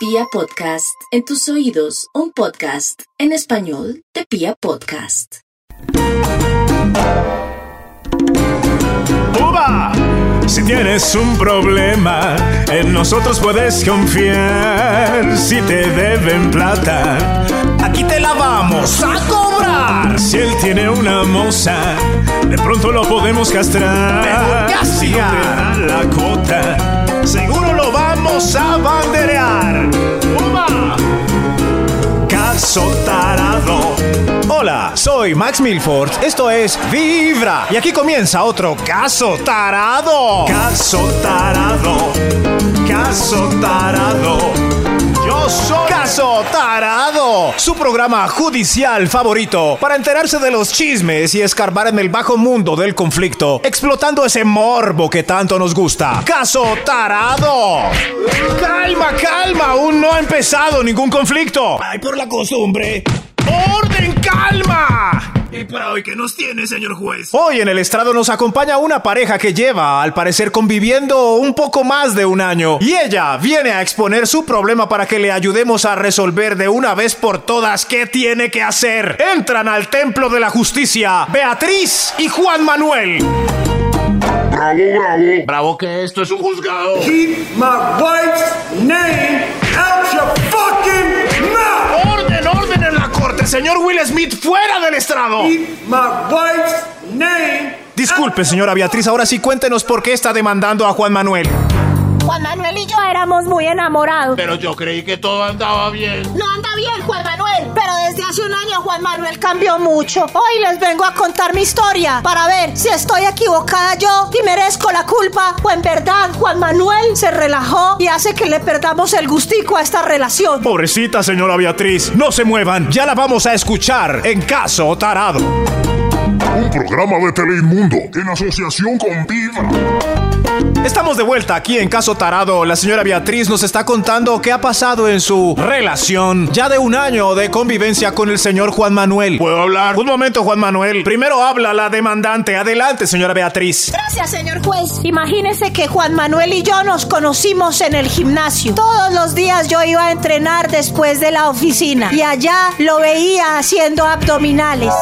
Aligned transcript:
Pia 0.00 0.24
Podcast, 0.32 0.96
en 1.10 1.26
tus 1.26 1.46
oídos, 1.50 2.08
un 2.14 2.32
podcast 2.32 3.02
en 3.18 3.32
español 3.32 4.02
de 4.14 4.24
Pia 4.24 4.54
Podcast. 4.58 5.40
¡Uva! 9.38 9.92
Si 10.46 10.64
tienes 10.64 11.14
un 11.14 11.36
problema, 11.36 12.34
en 12.72 12.94
nosotros 12.94 13.40
puedes 13.40 13.84
confiar. 13.84 15.36
Si 15.36 15.60
te 15.60 15.90
deben 15.90 16.50
plata, 16.50 17.44
aquí 17.84 18.02
te 18.04 18.20
la 18.20 18.32
vamos 18.32 19.02
a 19.02 19.28
cobrar. 19.28 20.18
Si 20.18 20.38
él 20.38 20.48
tiene 20.62 20.88
una 20.88 21.24
moza, 21.24 21.76
de 22.48 22.56
pronto 22.56 22.90
lo 22.90 23.02
podemos 23.02 23.52
castrar. 23.52 24.24
Si 24.82 25.10
no 25.10 25.16
te 25.16 25.18
da 25.18 25.76
la 25.76 26.08
cuota, 26.08 26.99
vamos 28.40 28.56
a 28.56 28.76
banderear. 28.78 29.90
¡Uva! 30.40 30.96
Caso 32.28 32.90
tarado. 33.04 33.94
Hola, 34.48 34.92
soy 34.94 35.34
Max 35.34 35.60
Milford. 35.60 36.10
Esto 36.22 36.50
es 36.50 36.78
Vibra. 36.90 37.66
Y 37.70 37.76
aquí 37.76 37.92
comienza 37.92 38.42
otro 38.42 38.76
caso 38.86 39.36
tarado. 39.44 40.46
Caso 40.46 41.00
tarado. 41.22 42.12
Caso 42.88 43.48
tarado. 43.60 44.79
Yo 45.30 45.48
soy 45.48 45.88
Caso 45.88 46.42
Tarado, 46.50 47.54
su 47.56 47.76
programa 47.76 48.26
judicial 48.26 49.06
favorito 49.06 49.78
para 49.80 49.94
enterarse 49.94 50.40
de 50.40 50.50
los 50.50 50.72
chismes 50.72 51.36
y 51.36 51.40
escarbar 51.40 51.86
en 51.86 52.00
el 52.00 52.08
bajo 52.08 52.36
mundo 52.36 52.74
del 52.74 52.96
conflicto, 52.96 53.60
explotando 53.62 54.24
ese 54.24 54.42
morbo 54.42 55.08
que 55.08 55.22
tanto 55.22 55.56
nos 55.56 55.72
gusta. 55.72 56.20
Caso 56.24 56.76
Tarado. 56.84 57.82
Calma, 58.60 59.12
calma, 59.22 59.66
aún 59.66 60.00
no 60.00 60.12
ha 60.12 60.18
empezado 60.18 60.82
ningún 60.82 61.08
conflicto. 61.08 61.78
Ay, 61.80 62.00
por 62.00 62.16
la 62.16 62.28
costumbre. 62.28 63.04
¡Orden, 63.46 64.12
calma! 64.14 65.39
¿Y 65.52 65.64
para 65.64 65.90
hoy 65.90 66.04
qué 66.04 66.14
nos 66.14 66.36
tiene, 66.36 66.64
señor 66.66 66.94
juez? 66.94 67.30
Hoy 67.32 67.60
en 67.60 67.68
el 67.68 67.78
estrado 67.78 68.14
nos 68.14 68.28
acompaña 68.28 68.78
una 68.78 69.02
pareja 69.02 69.36
que 69.36 69.52
lleva, 69.52 70.00
al 70.00 70.14
parecer, 70.14 70.52
conviviendo 70.52 71.34
un 71.34 71.54
poco 71.54 71.82
más 71.82 72.14
de 72.14 72.24
un 72.24 72.40
año. 72.40 72.78
Y 72.80 72.94
ella 72.94 73.36
viene 73.36 73.72
a 73.72 73.82
exponer 73.82 74.28
su 74.28 74.44
problema 74.44 74.88
para 74.88 75.06
que 75.06 75.18
le 75.18 75.32
ayudemos 75.32 75.84
a 75.84 75.96
resolver 75.96 76.56
de 76.56 76.68
una 76.68 76.94
vez 76.94 77.16
por 77.16 77.38
todas 77.38 77.84
qué 77.84 78.06
tiene 78.06 78.50
que 78.50 78.62
hacer. 78.62 79.18
Entran 79.34 79.66
al 79.66 79.88
templo 79.88 80.28
de 80.28 80.38
la 80.38 80.50
justicia 80.50 81.26
Beatriz 81.32 82.14
y 82.18 82.28
Juan 82.28 82.64
Manuel. 82.64 83.18
Bravo, 84.52 84.82
bravo. 84.98 85.46
Bravo 85.46 85.78
que 85.78 86.04
esto 86.04 86.22
es 86.22 86.30
un 86.30 86.38
juzgado. 86.38 87.00
Keep 87.00 87.56
my 87.56 88.00
wife's 88.00 88.82
name 88.82 89.46
out 89.76 90.12
your 90.12 90.39
Señor 93.60 93.76
Will 93.84 93.98
Smith, 94.06 94.40
fuera 94.40 94.80
del 94.80 94.94
estrado. 94.94 95.42
Keep 95.42 95.82
my 95.86 95.98
wife's 96.32 96.82
name. 97.12 97.76
Disculpe, 97.94 98.42
señora 98.42 98.72
Beatriz, 98.72 99.06
ahora 99.06 99.26
sí 99.26 99.38
cuéntenos 99.38 99.84
por 99.84 100.02
qué 100.02 100.14
está 100.14 100.32
demandando 100.32 100.86
a 100.86 100.94
Juan 100.94 101.12
Manuel. 101.12 101.46
Juan 102.24 102.42
Manuel 102.42 102.78
y 102.78 102.86
yo 102.86 102.96
éramos 103.10 103.44
muy 103.44 103.66
enamorados. 103.66 104.34
Pero 104.36 104.54
yo 104.54 104.74
creí 104.74 105.02
que 105.02 105.18
todo 105.18 105.44
andaba 105.44 105.90
bien. 105.90 106.22
No 106.34 106.50
anda 106.50 106.70
bien, 106.74 107.02
Juan 107.04 107.22
Manuel. 107.22 107.49
Pero 107.80 107.94
desde 108.08 108.22
hace 108.22 108.42
un 108.42 108.52
año 108.52 108.82
Juan 108.82 109.02
Manuel 109.02 109.38
cambió 109.38 109.78
mucho. 109.78 110.26
Hoy 110.26 110.60
les 110.60 110.78
vengo 110.78 111.04
a 111.04 111.14
contar 111.14 111.54
mi 111.54 111.62
historia 111.62 112.20
para 112.22 112.46
ver 112.46 112.76
si 112.76 112.88
estoy 112.88 113.24
equivocada 113.24 113.94
yo 113.94 114.30
y 114.38 114.44
merezco 114.44 114.90
la 114.92 115.06
culpa 115.06 115.56
o 115.62 115.70
en 115.70 115.80
verdad 115.80 116.30
Juan 116.38 116.58
Manuel 116.58 117.16
se 117.16 117.30
relajó 117.30 117.96
y 117.98 118.08
hace 118.08 118.34
que 118.34 118.46
le 118.46 118.60
perdamos 118.60 119.14
el 119.14 119.26
gustico 119.26 119.76
a 119.76 119.80
esta 119.80 120.02
relación. 120.02 120.60
Pobrecita 120.62 121.22
señora 121.22 121.56
Beatriz, 121.56 122.14
no 122.14 122.30
se 122.30 122.44
muevan, 122.44 122.90
ya 122.90 123.06
la 123.06 123.14
vamos 123.14 123.46
a 123.46 123.54
escuchar 123.54 124.22
en 124.24 124.42
caso 124.42 124.96
tarado. 124.98 125.40
Un 126.56 126.68
programa 126.70 127.18
de 127.24 127.32
Teleinmundo 127.32 127.96
en 128.14 128.28
asociación 128.28 128.98
con 128.98 129.26
Vibra. 129.26 129.68
Estamos 130.84 131.16
de 131.16 131.22
vuelta 131.22 131.54
aquí 131.54 131.78
en 131.78 131.88
Caso 131.88 132.14
Tarado. 132.16 132.64
La 132.64 132.74
señora 132.74 133.02
Beatriz 133.02 133.48
nos 133.48 133.62
está 133.62 133.84
contando 133.84 134.40
qué 134.40 134.50
ha 134.50 134.60
pasado 134.60 135.08
en 135.08 135.20
su 135.20 135.54
relación 135.56 136.50
ya 136.52 136.68
de 136.68 136.78
un 136.78 136.94
año 136.94 137.34
de 137.34 137.50
convivencia 137.50 138.12
con 138.12 138.30
el 138.30 138.38
señor 138.38 138.70
Juan 138.70 138.94
Manuel. 138.94 139.38
¿Puedo 139.38 139.60
hablar? 139.60 139.96
Un 139.98 140.06
momento, 140.06 140.42
Juan 140.42 140.58
Manuel. 140.58 141.04
Primero 141.04 141.42
habla 141.42 141.72
la 141.72 141.88
demandante. 141.88 142.56
Adelante, 142.56 143.06
señora 143.06 143.34
Beatriz. 143.34 143.92
Gracias, 143.92 144.30
señor 144.30 144.64
juez. 144.64 145.04
Imagínese 145.04 145.72
que 145.72 145.86
Juan 145.86 146.14
Manuel 146.14 146.52
y 146.52 146.62
yo 146.62 146.82
nos 146.82 147.06
conocimos 147.06 147.80
en 147.80 147.94
el 147.94 148.08
gimnasio. 148.08 148.74
Todos 148.74 149.12
los 149.12 149.34
días 149.34 149.68
yo 149.68 149.82
iba 149.84 150.06
a 150.06 150.12
entrenar 150.12 150.70
después 150.70 151.20
de 151.20 151.30
la 151.30 151.48
oficina 151.48 152.12
y 152.12 152.22
allá 152.22 152.70
lo 152.78 152.98
veía 152.98 153.58
haciendo 153.58 154.06
abdominales. 154.06 154.92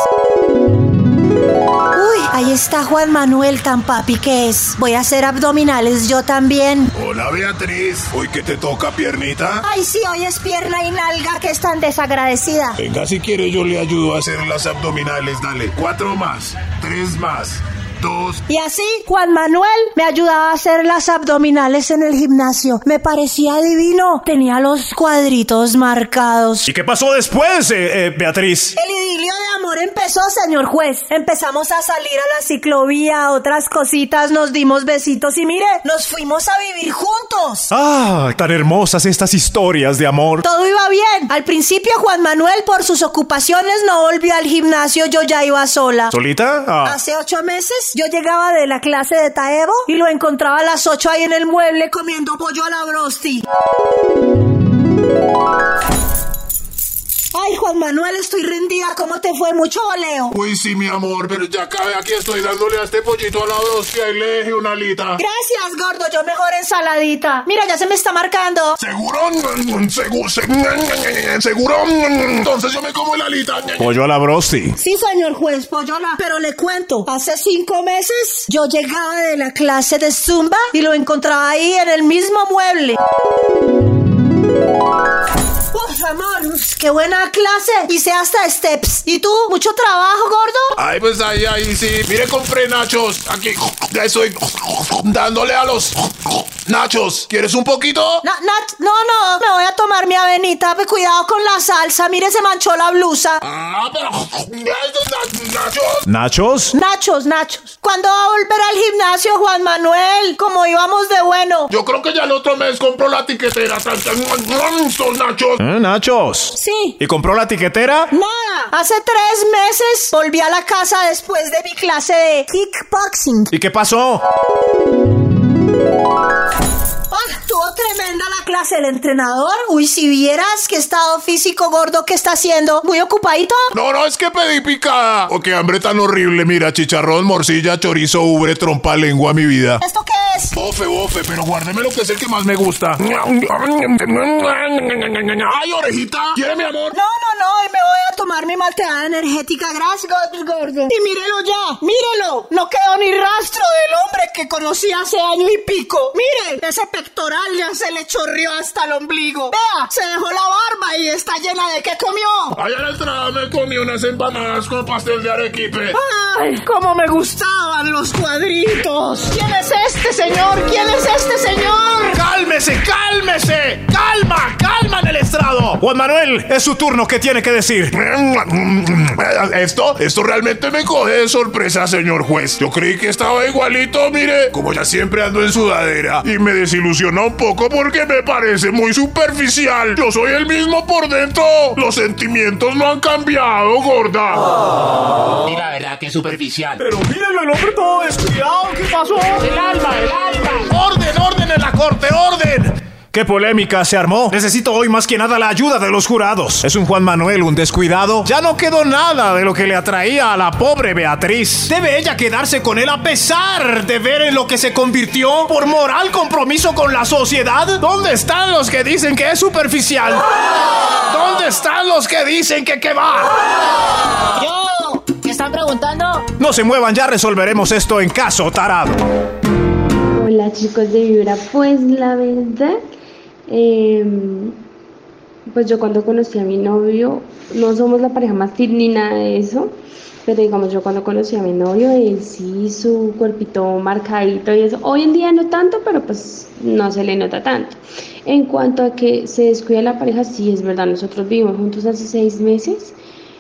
Uy, 1.99 2.25
ahí 2.31 2.53
está 2.53 2.85
Juan 2.85 3.11
Manuel 3.11 3.61
tan 3.61 3.83
papi 3.83 4.19
que 4.19 4.49
es. 4.49 4.77
Voy 4.79 4.95
a 4.95 5.01
hacer 5.01 5.25
abdominales 5.25 6.09
yo 6.09 6.23
también. 6.23 6.89
Hola, 7.05 7.29
Beatriz. 7.33 8.05
¿Hoy 8.15 8.29
que 8.29 8.43
te 8.45 8.57
toca, 8.57 8.93
piernita? 8.93 9.63
Ay, 9.65 9.83
sí, 9.85 9.99
hoy 10.09 10.25
es 10.25 10.39
pierna 10.39 10.85
y 10.85 10.93
nalga 10.93 11.41
que 11.41 11.51
es 11.51 11.59
tan 11.59 11.81
desagradecida. 11.81 12.75
Venga, 12.79 13.05
si 13.05 13.19
quiere 13.19 13.51
yo 13.51 13.65
le 13.65 13.81
ayudo 13.81 14.15
a 14.15 14.21
hacer 14.21 14.47
las 14.47 14.67
abdominales. 14.67 15.39
Dale. 15.43 15.73
Cuatro 15.73 16.15
más. 16.15 16.55
Tres 16.81 17.19
más. 17.19 17.61
Dos. 18.01 18.45
Y 18.49 18.57
así, 18.59 18.85
Juan 19.07 19.33
Manuel 19.33 19.69
me 19.97 20.05
ayudaba 20.05 20.51
a 20.51 20.55
hacer 20.55 20.85
las 20.87 21.09
abdominales 21.09 21.91
en 21.91 22.05
el 22.05 22.15
gimnasio. 22.15 22.81
Me 22.85 23.01
parecía 23.01 23.57
divino. 23.57 24.23
Tenía 24.25 24.61
los 24.61 24.95
cuadritos 24.95 25.75
marcados. 25.75 26.69
¿Y 26.69 26.73
qué 26.73 26.85
pasó 26.85 27.13
después, 27.13 27.73
eh, 27.73 28.07
eh, 28.07 28.15
Beatriz? 28.17 28.77
El 28.77 28.95
idilio 28.95 29.28
empezó, 29.89 30.21
señor 30.31 30.67
juez. 30.67 31.05
Empezamos 31.11 31.73
a 31.73 31.83
salir 31.83 32.13
a 32.13 32.37
la 32.37 32.43
ciclovía, 32.43 33.33
otras 33.33 33.69
cositas, 33.69 34.31
nos 34.31 34.53
dimos 34.53 34.85
besitos 34.85 35.37
y 35.39 35.47
mire, 35.47 35.67
nos 35.85 36.07
fuimos 36.07 36.49
a 36.49 36.53
vivir 36.59 36.93
juntos. 36.93 37.69
Ah, 37.71 38.33
tan 38.37 38.51
hermosas 38.51 39.07
estas 39.07 39.35
historias 39.35 39.99
de 39.99 40.07
amor. 40.07 40.43
Todo 40.43 40.67
iba 40.67 40.89
bien. 40.89 41.31
Al 41.31 41.45
principio 41.45 41.93
Juan 41.99 42.23
Manuel 42.23 42.63
por 42.65 42.85
sus 42.85 43.03
ocupaciones 43.03 43.75
no 43.87 44.03
volvió 44.03 44.35
al 44.35 44.45
gimnasio, 44.45 45.07
yo 45.07 45.23
ya 45.23 45.45
iba 45.45 45.67
sola. 45.67 46.11
¿Solita? 46.11 46.65
Ah. 46.67 46.93
Hace 46.95 47.17
ocho 47.17 47.43
meses 47.43 47.93
yo 47.95 48.07
llegaba 48.07 48.53
de 48.53 48.67
la 48.67 48.81
clase 48.81 49.17
de 49.17 49.31
Taebo 49.31 49.73
y 49.87 49.95
lo 49.95 50.07
encontraba 50.09 50.59
a 50.59 50.63
las 50.63 50.87
ocho 50.87 51.11
ahí 51.11 51.23
en 51.23 51.33
el 51.33 51.47
mueble 51.47 51.91
comiendo 51.91 52.37
pollo 52.37 52.65
a 52.65 52.71
la 52.71 52.85
brosti. 52.85 53.43
Ay, 57.47 57.57
Juan 57.57 57.79
Manuel, 57.79 58.17
estoy 58.17 58.43
rendida. 58.43 58.95
¿Cómo 58.97 59.21
te 59.21 59.33
fue? 59.35 59.53
Mucho 59.55 59.81
voleo. 59.85 60.31
Uy, 60.35 60.57
sí, 60.57 60.75
mi 60.75 60.89
amor, 60.89 61.29
pero 61.29 61.45
ya 61.45 61.63
acabé. 61.63 61.95
Aquí 61.95 62.13
estoy 62.13 62.41
dándole 62.41 62.79
a 62.79 62.85
este 62.85 63.03
pollito 63.03 63.43
a 63.45 63.47
la 63.47 63.55
hostia 63.57 64.09
y 64.11 64.15
le 64.19 64.27
dejé 64.27 64.55
una 64.55 64.73
alita. 64.73 65.05
Gracias, 65.19 65.77
gordo. 65.79 66.05
Yo 66.13 66.25
mejor 66.25 66.49
ensaladita. 66.59 67.45
Mira, 67.47 67.67
ya 67.67 67.79
se 67.79 67.87
me 67.87 67.95
está 67.95 68.13
marcando. 68.13 68.77
¿Seguro? 68.79 69.19
¿Seguro? 69.89 70.29
¿Seguro? 71.41 71.75
Entonces 71.87 72.73
yo 72.73 72.83
me 72.83 72.93
como 72.93 73.17
la 73.17 73.27
alita. 73.27 73.63
Pollo 73.79 74.05
a 74.05 74.09
la 74.09 74.19
brosti. 74.19 74.73
Sí, 74.77 74.97
señor 74.97 75.35
juez, 75.35 75.67
pollola. 75.67 76.15
Pero 76.19 76.39
le 76.39 76.55
cuento, 76.55 77.05
hace 77.09 77.37
cinco 77.37 77.83
meses 77.83 78.47
yo 78.49 78.67
llegaba 78.67 79.17
de 79.23 79.37
la 79.37 79.53
clase 79.53 79.99
de 79.99 80.11
Zumba 80.13 80.59
y 80.73 80.81
lo 80.83 80.93
encontraba 80.95 81.51
ahí 81.51 81.75
en 81.75 81.89
el 81.89 82.03
mismo 82.03 82.39
mueble. 82.51 82.97
Uf, 85.75 86.05
amor, 86.05 86.59
qué 86.79 86.91
buena 86.91 87.31
clase. 87.31 87.73
Hice 87.89 88.13
hasta 88.13 88.49
steps. 88.49 89.03
¿Y 89.05 89.19
tú? 89.19 89.33
¿Mucho 89.51 89.71
trabajo, 89.75 90.25
gordo? 90.25 90.59
Ay, 90.77 91.01
pues 91.01 91.21
ahí, 91.21 91.45
ahí 91.45 91.75
sí. 91.77 91.91
Mire, 92.09 92.27
compré 92.29 92.69
nachos. 92.69 93.21
Aquí, 93.29 93.55
ya 93.93 94.05
estoy 94.05 94.35
dándole 95.05 95.55
a 95.55 95.65
los 95.65 95.93
nachos. 96.67 97.27
¿Quieres 97.29 97.55
un 97.55 97.65
poquito? 97.65 98.21
Na- 98.25 98.39
Nat, 98.41 98.79
no, 98.79 98.91
no, 98.91 99.39
me 99.41 99.53
voy 99.55 99.65
a 99.65 99.73
tomar 99.73 100.07
mi 100.07 100.15
avenita. 100.15 100.77
Cuidado 100.87 101.27
con 101.27 101.43
la 101.45 101.61
salsa. 101.61 102.09
Mire, 102.09 102.31
se 102.31 102.41
manchó 102.43 102.75
la 102.77 102.91
blusa. 102.91 103.39
Ah, 103.43 103.91
pero 103.93 104.11
na- 104.11 105.61
nachos. 105.61 106.07
¿Nachos? 106.07 106.75
Nachos, 106.75 107.27
nachos. 107.27 107.79
¿Cuándo 107.81 108.09
va 108.09 108.25
a 108.25 108.29
volver 108.29 108.61
al 108.71 108.83
gimnasio, 108.83 109.37
Juan 109.37 109.63
Manuel? 109.63 110.37
Como 110.37 110.65
íbamos 110.67 111.09
de 111.09 111.21
bueno. 111.23 111.69
Yo 111.71 111.85
creo 111.85 112.03
que 112.03 112.13
ya 112.15 112.25
el 112.25 112.33
otro 112.33 112.57
mes 112.57 112.79
compro 112.79 113.09
la 113.09 113.25
tiquetera. 113.27 113.79
Tan- 113.79 114.01
tan- 114.01 114.87
Estos 114.89 115.17
nachos. 115.19 115.59
¿Eh, 115.61 115.79
nachos? 115.81 116.55
Sí. 116.57 116.68
¿Y 116.99 117.07
compró 117.07 117.35
la 117.35 117.47
tiquetera? 117.49 118.07
Nada. 118.11 118.69
Hace 118.73 118.95
tres 119.05 119.47
meses 119.51 120.09
volví 120.13 120.41
a 120.41 120.51
la 120.51 120.65
casa 120.65 121.09
después 121.09 121.51
de 121.51 121.59
mi 121.65 121.75
clase 121.75 122.15
de 122.15 122.47
kickboxing. 122.47 123.47
¿Y 123.51 123.59
qué 123.59 123.71
pasó? 123.71 124.21
Ah, 127.11 127.25
estuvo 127.31 127.63
tremenda 127.75 128.25
la 128.39 128.45
clase. 128.45 128.49
Douglas, 128.49 128.73
el 128.73 128.85
entrenador. 128.87 129.53
Uy, 129.69 129.87
si 129.87 130.09
vieras 130.09 130.69
qué 130.69 130.77
estado 130.77 131.21
físico 131.21 131.69
gordo 131.71 132.05
que 132.07 132.15
está 132.15 132.33
haciendo. 132.33 132.83
Muy 132.85 132.99
ocupadito. 133.01 133.55
No, 133.75 133.93
no, 133.93 134.07
es 134.07 134.17
que 134.17 134.31
pedí 134.31 134.61
picada. 134.63 135.29
O 135.31 135.41
qué 135.41 135.55
hambre 135.55 135.81
tan 135.81 135.99
horrible. 136.01 136.47
Mira, 136.47 136.73
chicharrón, 136.73 137.25
morcilla, 137.25 137.79
chorizo, 137.79 138.23
ubre, 138.23 138.57
trompa, 138.57 138.97
lengua, 138.97 139.35
mi 139.35 139.45
vida. 139.45 139.79
¿Esto 139.85 140.01
Bofe, 140.55 140.87
bofe, 140.87 141.21
pero 141.27 141.43
guárdeme 141.43 141.83
lo 141.83 141.91
que 141.91 142.03
es 142.03 142.11
el 142.11 142.19
que 142.19 142.29
más 142.29 142.45
me 142.45 142.55
gusta. 142.55 142.97
Ay, 145.53 145.73
orejita. 145.73 146.23
¿Quiere 146.37 146.55
mi 146.55 146.63
amor? 146.63 146.93
No, 146.95 147.03
no, 147.03 147.28
no, 147.39 147.65
y 147.65 147.73
me 147.73 147.79
voy 147.79 148.03
a 148.13 148.17
tomar 148.17 148.47
mi 148.47 148.57
malteada 148.57 149.07
energética. 149.07 149.73
Gracias, 149.73 150.13
gordo. 150.45 150.89
Y 150.91 151.03
mírelo 151.03 151.41
ya, 151.45 151.79
mírelo. 151.81 152.49
No 152.51 152.69
quedó 152.69 152.97
ni 152.99 153.13
rastro 153.13 153.63
del 153.63 153.95
hombre 154.05 154.23
que 154.35 154.49
conocí 154.49 154.91
hace 154.93 155.21
año 155.21 155.47
y 155.49 155.59
pico. 155.59 156.13
Mire, 156.15 156.61
ese 156.67 156.87
pectoral 156.87 157.57
ya 157.57 157.75
se 157.75 157.91
le 157.93 158.07
chorrió 158.07 158.53
hasta 158.53 158.85
el 158.85 158.93
ombligo. 158.93 159.51
Vea, 159.51 159.89
se 159.91 160.05
dejó 160.05 160.31
la 160.31 160.43
barba 160.43 160.97
y 160.99 161.09
está 161.09 161.37
llena 161.39 161.69
de 161.71 161.83
qué 161.83 161.97
comió. 161.99 162.29
La 162.69 162.91
entrada 162.91 163.31
me 163.31 163.51
comí 163.51 163.77
unas 163.79 164.03
empanadas 164.05 164.67
con 164.67 164.85
pastel 164.85 165.23
de 165.23 165.31
arequipe. 165.31 165.93
Ay, 166.39 166.61
cómo 166.65 166.95
me 166.95 167.07
gustaban 167.07 167.91
los 167.93 168.13
cuadritos. 168.13 169.31
¿Quién 169.33 169.55
es 169.55 169.71
este 169.87 170.13
señor? 170.13 170.63
¿Quién 170.69 170.89
es 170.91 171.07
este 171.07 171.39
señor? 171.39 172.13
¡Cálmese, 172.17 172.83
cálmese! 172.85 173.87
¡Calma, 173.93 174.57
Juan 175.81 175.97
Manuel, 175.97 176.45
es 176.51 176.65
su 176.65 176.75
turno. 176.75 177.07
¿Qué 177.07 177.19
tiene 177.19 177.41
que 177.43 177.53
decir? 177.53 177.91
Esto, 179.55 179.99
esto 179.99 180.23
realmente 180.23 180.71
me 180.71 180.85
coge 180.85 181.13
de 181.13 181.29
sorpresa, 181.29 181.87
señor 181.87 182.25
juez. 182.25 182.59
Yo 182.59 182.71
creí 182.71 182.99
que 182.99 183.09
estaba 183.09 183.47
igualito, 183.47 184.11
mire, 184.11 184.51
como 184.51 184.73
ya 184.73 184.85
siempre 184.85 185.23
ando 185.23 185.43
en 185.43 185.53
sudadera. 185.53 186.23
Y 186.25 186.39
me 186.39 186.53
desilusiona 186.53 187.23
un 187.23 187.37
poco 187.37 187.69
porque 187.69 188.07
me 188.07 188.23
parece 188.23 188.71
muy 188.71 188.93
superficial. 188.93 189.95
Yo 189.97 190.11
soy 190.11 190.33
el 190.33 190.47
mismo 190.47 190.87
por 190.87 191.09
dentro. 191.09 191.45
Los 191.77 191.95
sentimientos 191.95 192.75
no 192.75 192.91
han 192.91 193.01
cambiado, 193.01 193.81
gorda. 193.81 194.35
Y 195.49 195.57
la 195.57 195.71
verdad 195.71 195.99
que 195.99 196.07
es 196.07 196.13
superficial. 196.13 196.77
Pero 196.77 196.99
mírenlo, 196.99 197.43
el 197.43 197.51
hombre 197.51 197.73
todo 197.73 198.01
descuidado. 198.03 198.69
¿Qué 198.77 198.85
pasó? 198.85 199.17
El 199.17 199.59
alma, 199.59 199.97
el 200.01 200.09
alma. 200.09 200.87
¡Orden, 200.87 201.19
orden 201.19 201.51
en 201.51 201.61
la 201.61 201.73
corte, 201.73 202.07
orden! 202.13 202.88
¿Qué 203.19 203.25
polémica 203.25 203.85
se 203.85 203.97
armó? 203.97 204.31
Necesito 204.33 204.73
hoy 204.73 204.89
más 204.89 205.05
que 205.05 205.19
nada 205.19 205.41
la 205.41 205.49
ayuda 205.49 205.81
de 205.81 205.91
los 205.91 206.07
jurados. 206.07 206.63
¿Es 206.63 206.77
un 206.77 206.87
Juan 206.87 207.03
Manuel 207.03 207.43
un 207.43 207.57
descuidado? 207.57 208.23
Ya 208.25 208.41
no 208.41 208.57
quedó 208.57 208.85
nada 208.85 209.35
de 209.35 209.45
lo 209.45 209.53
que 209.53 209.67
le 209.67 209.75
atraía 209.75 210.33
a 210.33 210.37
la 210.37 210.53
pobre 210.53 210.95
Beatriz. 210.95 211.69
¿Debe 211.69 211.99
ella 211.99 212.17
quedarse 212.17 212.63
con 212.63 212.79
él 212.79 212.89
a 212.89 213.03
pesar 213.03 213.85
de 213.85 213.99
ver 213.99 214.23
en 214.23 214.37
lo 214.37 214.47
que 214.47 214.57
se 214.57 214.73
convirtió 214.73 215.49
por 215.49 215.67
moral 215.67 216.13
compromiso 216.13 216.77
con 216.77 216.93
la 216.93 217.05
sociedad? 217.05 217.81
¿Dónde 217.81 218.13
están 218.13 218.53
los 218.53 218.71
que 218.71 218.85
dicen 218.85 219.17
que 219.17 219.33
es 219.33 219.41
superficial? 219.41 220.15
¿Dónde 221.13 221.49
están 221.49 221.89
los 221.89 222.07
que 222.07 222.25
dicen 222.25 222.65
que 222.65 222.79
qué 222.79 222.93
va? 222.93 224.41
Yo, 224.45 225.03
¿qué 225.21 225.31
están 225.33 225.51
preguntando? 225.51 226.25
No 226.39 226.53
se 226.53 226.63
muevan, 226.63 226.95
ya 226.95 227.09
resolveremos 227.09 227.73
esto 227.73 228.01
en 228.01 228.11
caso 228.11 228.49
tarado. 228.53 228.93
Hola 230.25 230.53
chicos 230.53 230.93
de 230.93 231.01
Vibra, 231.01 231.35
pues 231.51 231.81
la 231.81 232.15
verdad, 232.15 232.77
eh, 233.51 234.05
pues 235.53 235.67
yo 235.67 235.79
cuando 235.79 236.05
conocí 236.05 236.39
a 236.39 236.45
mi 236.45 236.57
novio, 236.57 237.21
no 237.55 237.75
somos 237.75 238.01
la 238.01 238.11
pareja 238.11 238.35
más 238.35 238.53
fit 238.53 238.71
ni 238.71 238.89
nada 238.89 239.17
de 239.17 239.39
eso, 239.39 239.71
pero 240.27 240.43
digamos 240.43 240.73
yo 240.73 240.83
cuando 240.83 241.03
conocí 241.05 241.37
a 241.37 241.43
mi 241.43 241.53
novio, 241.53 241.91
él 241.91 242.21
sí, 242.23 242.69
su 242.71 243.15
cuerpito 243.17 243.65
marcadito 243.79 244.55
y 244.55 244.61
eso, 244.61 244.79
hoy 244.83 245.03
en 245.03 245.13
día 245.13 245.33
no 245.33 245.47
tanto, 245.47 245.79
pero 245.85 246.03
pues 246.03 246.49
no 246.63 246.91
se 246.93 247.03
le 247.05 247.17
nota 247.17 247.43
tanto. 247.43 247.77
En 248.27 248.45
cuanto 248.45 248.83
a 248.83 248.95
que 248.95 249.27
se 249.27 249.45
descuida 249.45 249.81
la 249.81 249.99
pareja, 249.99 250.25
sí 250.25 250.53
es 250.53 250.61
verdad, 250.61 250.87
nosotros 250.87 251.29
vivimos 251.29 251.57
juntos 251.57 251.87
hace 251.87 252.05
seis 252.05 252.41
meses. 252.41 252.95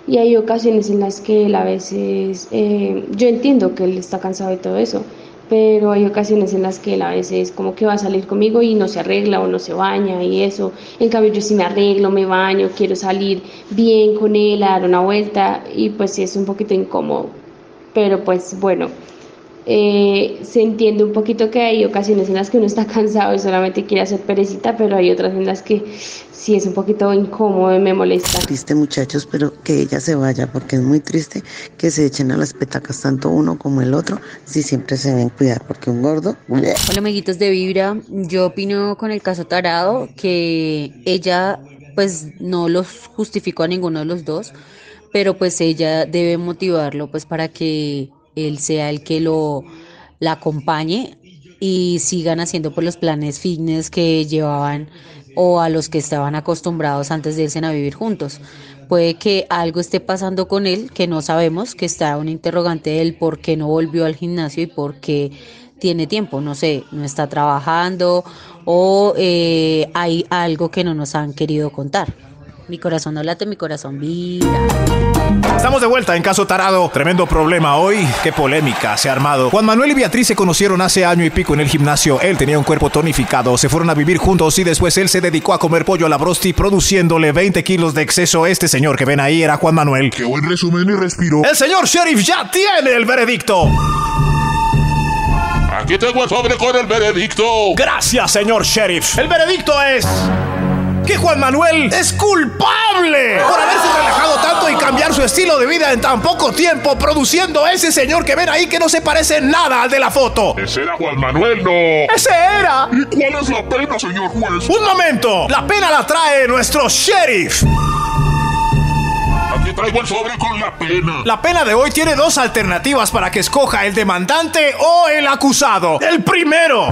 Y 0.07 0.17
hay 0.17 0.35
ocasiones 0.37 0.89
en 0.89 1.01
las 1.01 1.21
que 1.21 1.45
él 1.45 1.55
a 1.55 1.65
veces, 1.65 2.49
eh, 2.51 3.05
yo 3.15 3.29
entiendo 3.29 3.75
que 3.75 3.85
él 3.85 3.99
está 3.99 4.19
cansado 4.19 4.49
de 4.49 4.57
todo 4.57 4.79
eso, 4.79 5.05
pero 5.49 5.93
hay 5.93 6.05
ocasiones 6.07 6.53
en 6.55 6.63
las 6.63 6.79
que 6.79 6.95
él 6.95 7.03
a 7.03 7.11
veces 7.11 7.53
como 7.53 7.75
que 7.75 7.87
va 7.87 7.95
a 7.95 7.99
salir 7.99 8.27
conmigo 8.27 8.63
y 8.63 8.75
no 8.75 8.89
se 8.89 9.01
arregla 9.01 9.41
o 9.41 9.47
no 9.47 9.59
se 9.59 9.73
baña 9.73 10.23
y 10.23 10.43
eso. 10.43 10.73
En 10.99 11.09
cambio 11.09 11.33
yo 11.33 11.41
sí 11.41 11.55
me 11.55 11.65
arreglo, 11.65 12.11
me 12.11 12.27
baño, 12.27 12.71
quiero 12.77 12.95
salir 12.97 13.43
bien 13.71 14.17
con 14.17 14.37
él, 14.37 14.63
a 14.63 14.71
dar 14.73 14.85
una 14.85 15.01
vuelta 15.01 15.65
y 15.75 15.91
pues 15.91 16.13
sí 16.13 16.23
es 16.23 16.37
un 16.37 16.45
poquito 16.45 16.75
incómodo. 16.75 17.31
Pero 17.95 18.23
pues 18.25 18.59
bueno, 18.61 18.89
eh, 19.71 20.39
se 20.43 20.63
entiende 20.63 21.05
un 21.05 21.13
poquito 21.13 21.51
que 21.51 21.61
hay 21.61 21.85
ocasiones 21.85 22.29
en 22.29 22.37
las 22.37 22.49
que 22.49 22.57
uno 22.57 22.65
está 22.65 22.87
cansado 22.95 23.35
y 23.35 23.39
solamente 23.39 23.85
quiere 23.85 24.01
hacer 24.01 24.21
perecita, 24.21 24.75
pero 24.79 24.97
hay 24.97 25.11
otras 25.11 25.35
en 25.35 25.45
las 25.45 25.63
que 25.63 25.85
sí 26.33 26.55
es 26.55 26.65
un 26.65 26.73
poquito 26.73 27.13
incómodo 27.13 27.77
y 27.77 27.79
me 27.79 27.93
molesta. 27.93 28.39
Triste 28.39 28.75
muchachos, 28.75 29.29
pero 29.31 29.53
que 29.63 29.83
ella 29.83 30.01
se 30.01 30.15
vaya 30.15 30.51
porque 30.51 30.77
es 30.77 30.83
muy 30.83 31.01
triste 31.01 31.43
que 31.77 31.91
se 31.91 32.07
echen 32.07 32.33
a 32.33 32.39
las 32.39 32.55
petacas 32.55 33.03
tanto 33.03 33.29
uno 33.29 33.59
como 33.59 33.83
el 33.83 33.93
otro 33.93 34.19
si 34.47 34.63
siempre 34.63 34.97
se 34.97 35.15
ven 35.15 35.29
cuidar 35.29 35.63
porque 35.67 35.91
un 35.91 36.01
gordo... 36.01 36.35
Hola 36.49 36.75
amiguitos 36.97 37.39
de 37.39 37.51
Vibra, 37.51 37.99
yo 38.09 38.47
opino 38.47 38.97
con 38.97 39.11
el 39.11 39.21
caso 39.21 39.47
Tarado 39.47 40.09
que 40.17 40.95
ella 41.05 41.61
pues 41.95 42.29
no 42.41 42.71
los 42.71 43.07
justificó 43.09 43.65
a 43.65 43.69
ninguno 43.69 43.99
de 43.99 44.07
los 44.07 44.25
dos, 44.25 44.55
pero 45.13 45.37
pues 45.37 45.61
ella 45.61 46.07
debe 46.07 46.39
motivarlo 46.39 47.11
pues 47.11 47.27
para 47.27 47.49
que 47.49 48.09
él 48.47 48.59
sea 48.59 48.91
el 48.91 49.03
que 49.03 49.21
lo 49.21 49.65
la 50.21 50.33
acompañe 50.33 51.17
y 51.61 51.99
sigan 52.01 52.41
haciendo 52.41 52.75
por 52.75 52.85
los 52.85 52.97
planes 52.97 53.39
fitness 53.41 53.91
que 53.91 54.27
llevaban 54.27 54.89
o 55.35 55.61
a 55.61 55.69
los 55.69 55.89
que 55.89 55.99
estaban 55.99 56.35
acostumbrados 56.35 57.11
antes 57.11 57.37
de 57.37 57.45
irse 57.45 57.59
a 57.65 57.71
vivir 57.71 57.95
juntos. 57.95 58.41
Puede 58.89 59.15
que 59.15 59.47
algo 59.51 59.81
esté 59.81 60.01
pasando 60.01 60.49
con 60.49 60.67
él 60.67 60.91
que 60.93 61.07
no 61.07 61.21
sabemos, 61.21 61.75
que 61.75 61.87
está 61.87 62.17
un 62.17 62.29
interrogante 62.29 62.91
del 62.91 63.15
por 63.15 63.39
qué 63.39 63.57
no 63.57 63.69
volvió 63.69 64.07
al 64.07 64.17
gimnasio 64.17 64.63
y 64.63 64.67
por 64.67 64.97
qué 64.97 65.31
tiene 65.79 66.07
tiempo, 66.07 66.41
no 66.41 66.55
sé, 66.55 66.85
no 66.91 67.05
está 67.05 67.29
trabajando 67.29 68.25
o 68.65 69.15
eh, 69.17 69.89
hay 69.95 70.27
algo 70.31 70.71
que 70.71 70.85
no 70.85 70.95
nos 70.95 71.15
han 71.15 71.35
querido 71.35 71.71
contar. 71.71 72.28
Mi 72.69 72.79
corazón 72.79 73.15
no 73.15 73.23
late, 73.23 73.47
mi 73.47 73.57
corazón 73.57 73.99
vibra. 73.99 74.47
Estamos 75.57 75.81
de 75.81 75.87
vuelta 75.87 76.15
en 76.15 76.23
Caso 76.23 76.47
Tarado. 76.47 76.91
Tremendo 76.93 77.27
problema 77.27 77.77
hoy. 77.77 78.07
Qué 78.23 78.31
polémica 78.31 78.95
se 78.99 79.09
ha 79.09 79.13
armado. 79.13 79.49
Juan 79.49 79.65
Manuel 79.65 79.93
y 79.93 79.95
Beatriz 79.95 80.27
se 80.27 80.37
conocieron 80.37 80.83
hace 80.83 81.05
año 81.05 81.25
y 81.25 81.31
pico 81.31 81.55
en 81.55 81.61
el 81.61 81.69
gimnasio. 81.69 82.21
Él 82.21 82.37
tenía 82.37 82.59
un 82.59 82.65
cuerpo 82.65 82.91
tonificado. 82.91 83.57
Se 83.57 83.71
fueron 83.71 83.89
a 83.89 83.95
vivir 83.95 84.19
juntos 84.19 84.59
y 84.59 84.65
después 84.65 84.99
él 84.99 85.09
se 85.09 85.23
dedicó 85.23 85.55
a 85.55 85.59
comer 85.59 85.87
pollo 85.87 86.05
a 86.05 86.09
la 86.11 86.19
brosti, 86.19 86.53
produciéndole 86.53 87.33
20 87.33 87.65
kilos 87.65 87.95
de 87.95 88.03
exceso. 88.03 88.45
Este 88.47 88.69
señor 88.69 88.97
que 88.97 89.07
ven 89.07 89.21
ahí 89.21 89.43
era 89.43 89.57
Juan 89.57 89.75
Manuel. 89.75 90.11
Qué 90.11 90.25
buen 90.25 90.47
resumen 90.47 90.89
y 90.91 90.93
respiro. 90.93 91.43
El 91.49 91.57
señor 91.57 91.87
sheriff 91.87 92.21
ya 92.21 92.51
tiene 92.51 92.95
el 92.95 93.07
veredicto. 93.07 93.67
Aquí 95.73 95.97
tengo 95.97 96.23
el 96.23 96.29
sobre 96.29 96.57
con 96.57 96.77
el 96.77 96.87
veredicto. 96.87 97.45
Gracias, 97.75 98.31
señor 98.31 98.65
sheriff. 98.65 99.19
El 99.19 99.29
veredicto 99.29 99.81
es 99.83 100.07
que 101.09 101.17
Juan 101.17 101.41
Manuel 101.41 101.91
es 101.91 102.13
culpable 102.13 103.41
por 103.49 103.59
haberse 103.59 103.89
relajado 103.97 104.35
tanto 104.43 104.69
y 104.69 104.77
cambiar 104.77 105.15
su 105.15 105.23
estilo 105.23 105.59
de 105.59 105.65
vida 105.65 105.91
en 105.91 106.03
tan 106.03 106.21
poco 106.21 106.53
tiempo, 106.53 106.99
produciendo 106.99 107.65
a 107.65 107.73
ese 107.73 107.91
señor 107.91 108.27
que 108.27 108.37
ven 108.37 108.51
ahí 108.51 108.67
que 108.67 108.79
no 108.79 108.91
se 108.91 109.01
parece 109.01 109.41
nada 109.41 109.85
al 109.85 109.91
de 109.91 109.99
la 109.99 110.11
foto. 110.11 110.55
Ese 110.59 110.83
era 110.83 110.97
Juan 110.97 111.19
Manuel, 111.19 111.65
no. 111.65 111.71
¡Ese 112.15 112.29
era! 112.31 112.91
¿Y 112.93 113.07
cuál 113.07 113.43
es 113.43 113.49
la 113.49 113.67
pena, 113.67 113.99
señor 113.99 114.29
juez? 114.29 114.69
Un 114.69 114.85
momento, 114.85 115.49
la 115.49 115.67
pena 115.67 115.91
la 115.91 116.07
trae 116.07 116.47
nuestro 116.47 116.91
sheriff. 116.91 117.63
Aquí 119.59 119.73
traigo 119.73 120.03
el 120.03 120.07
sobre 120.07 120.37
con 120.37 120.61
la 120.61 120.77
pena. 120.77 121.23
La 121.25 121.41
pena 121.41 121.65
de 121.65 121.73
hoy 121.73 121.91
tiene 121.91 122.17
dos 122.17 122.37
alternativas 122.37 123.11
para 123.11 123.31
que 123.31 123.41
escoja 123.41 123.87
el 123.87 123.95
demandante 123.95 124.75
o 124.79 125.09
el 125.09 125.27
acusado. 125.27 125.99
El 126.03 126.23
primero. 126.23 126.91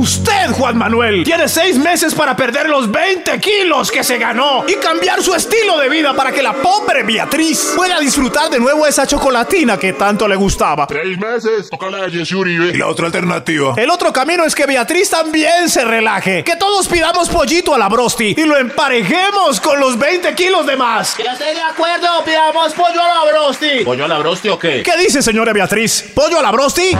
Usted, 0.00 0.52
Juan 0.52 0.78
Manuel, 0.78 1.24
tiene 1.24 1.46
seis 1.46 1.76
meses 1.76 2.14
para 2.14 2.34
perder 2.34 2.70
los 2.70 2.90
20 2.90 3.38
kilos 3.38 3.90
que 3.90 4.02
se 4.02 4.16
ganó 4.16 4.64
y 4.66 4.76
cambiar 4.76 5.22
su 5.22 5.34
estilo 5.34 5.78
de 5.78 5.90
vida 5.90 6.14
para 6.14 6.32
que 6.32 6.42
la 6.42 6.54
pobre 6.54 7.02
Beatriz 7.02 7.74
pueda 7.76 8.00
disfrutar 8.00 8.48
de 8.48 8.58
nuevo 8.58 8.86
esa 8.86 9.06
chocolatina 9.06 9.78
que 9.78 9.92
tanto 9.92 10.26
le 10.26 10.36
gustaba. 10.36 10.86
Seis 10.88 11.18
meses. 11.18 11.68
Toca 11.68 11.90
la 11.90 12.06
de 12.06 12.12
Jesse 12.12 12.32
Uribe. 12.32 12.70
Y 12.70 12.78
la 12.78 12.86
otra 12.86 13.08
alternativa. 13.08 13.74
El 13.76 13.90
otro 13.90 14.10
camino 14.10 14.42
es 14.46 14.54
que 14.54 14.64
Beatriz 14.64 15.10
también 15.10 15.68
se 15.68 15.84
relaje, 15.84 16.44
que 16.44 16.56
todos 16.56 16.88
pidamos 16.88 17.28
pollito 17.28 17.74
a 17.74 17.78
la 17.78 17.90
brosti 17.90 18.34
y 18.38 18.44
lo 18.44 18.56
emparejemos 18.56 19.60
con 19.60 19.78
los 19.78 19.98
20 19.98 20.34
kilos 20.34 20.64
de 20.66 20.76
más. 20.76 21.18
Yo 21.18 21.30
estoy 21.30 21.54
de 21.54 21.60
acuerdo, 21.60 22.24
pidamos 22.24 22.72
pollo 22.72 23.02
a 23.02 23.26
la 23.26 23.30
brosti. 23.30 23.84
¿Pollo 23.84 24.06
a 24.06 24.08
la 24.08 24.18
brosti 24.18 24.48
o 24.48 24.58
qué? 24.58 24.82
¿Qué 24.82 24.96
dice, 24.96 25.20
señora 25.20 25.52
Beatriz? 25.52 26.10
¿Pollo 26.14 26.38
a 26.38 26.42
la 26.42 26.52
brosti? 26.52 26.96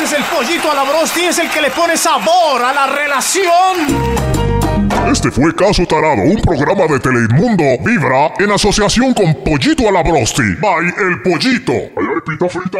Veces 0.00 0.18
el 0.18 0.24
pollito 0.24 0.70
a 0.70 0.74
la 0.74 0.84
brosti 0.84 1.20
es 1.20 1.38
el 1.38 1.50
que 1.50 1.60
le 1.60 1.70
pone 1.70 1.96
sabor 1.96 2.62
a 2.62 2.72
la 2.72 2.86
relación. 2.86 4.20
Este 5.10 5.30
fue 5.30 5.54
Caso 5.54 5.84
Tarado, 5.86 6.22
un 6.22 6.40
programa 6.40 6.86
de 6.86 7.00
Telemundo 7.00 7.64
Vibra 7.84 8.32
en 8.38 8.50
asociación 8.52 9.12
con 9.12 9.34
Pollito 9.44 9.88
a 9.88 9.92
la 9.92 10.02
Brosti. 10.02 10.54
By 10.60 10.86
El 10.86 11.22
Pollito. 11.22 11.72
¿Hay 11.72 12.06
arepita 12.06 12.48
frita? 12.48 12.78